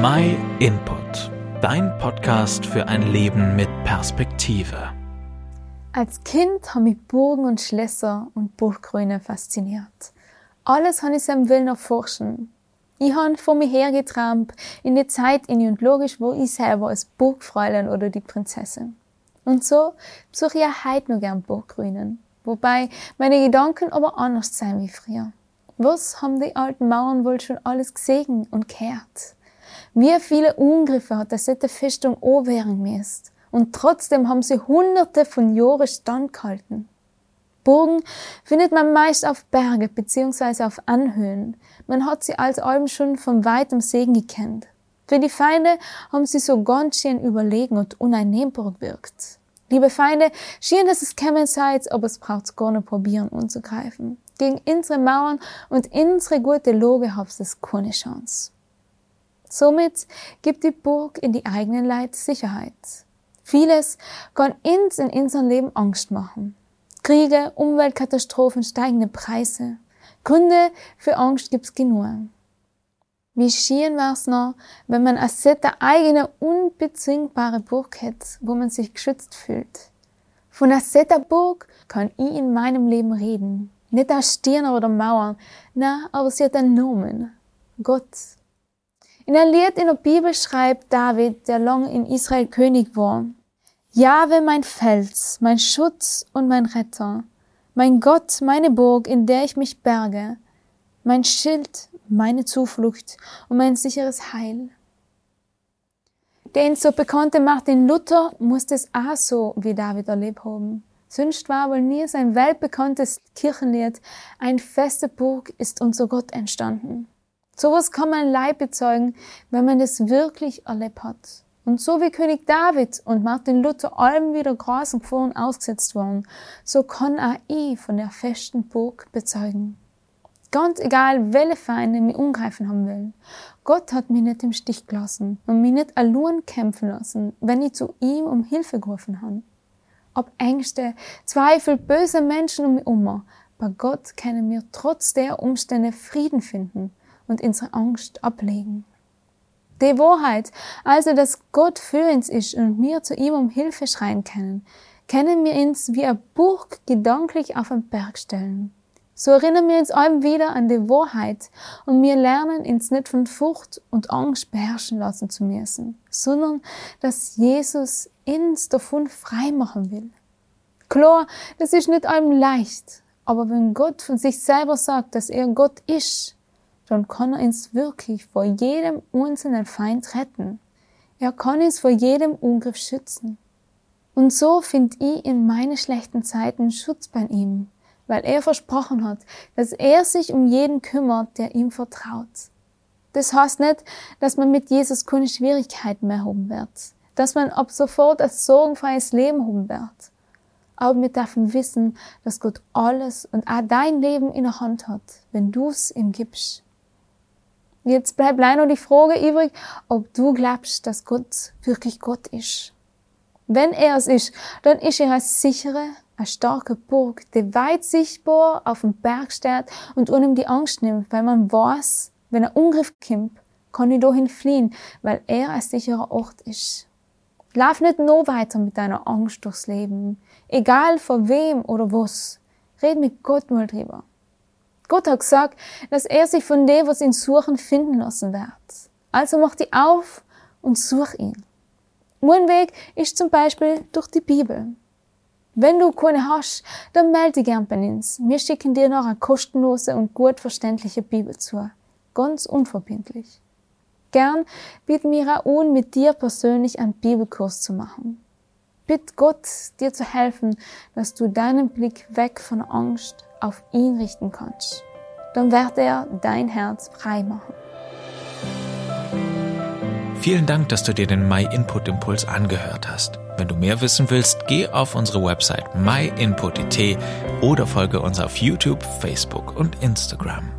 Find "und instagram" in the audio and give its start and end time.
279.56-280.57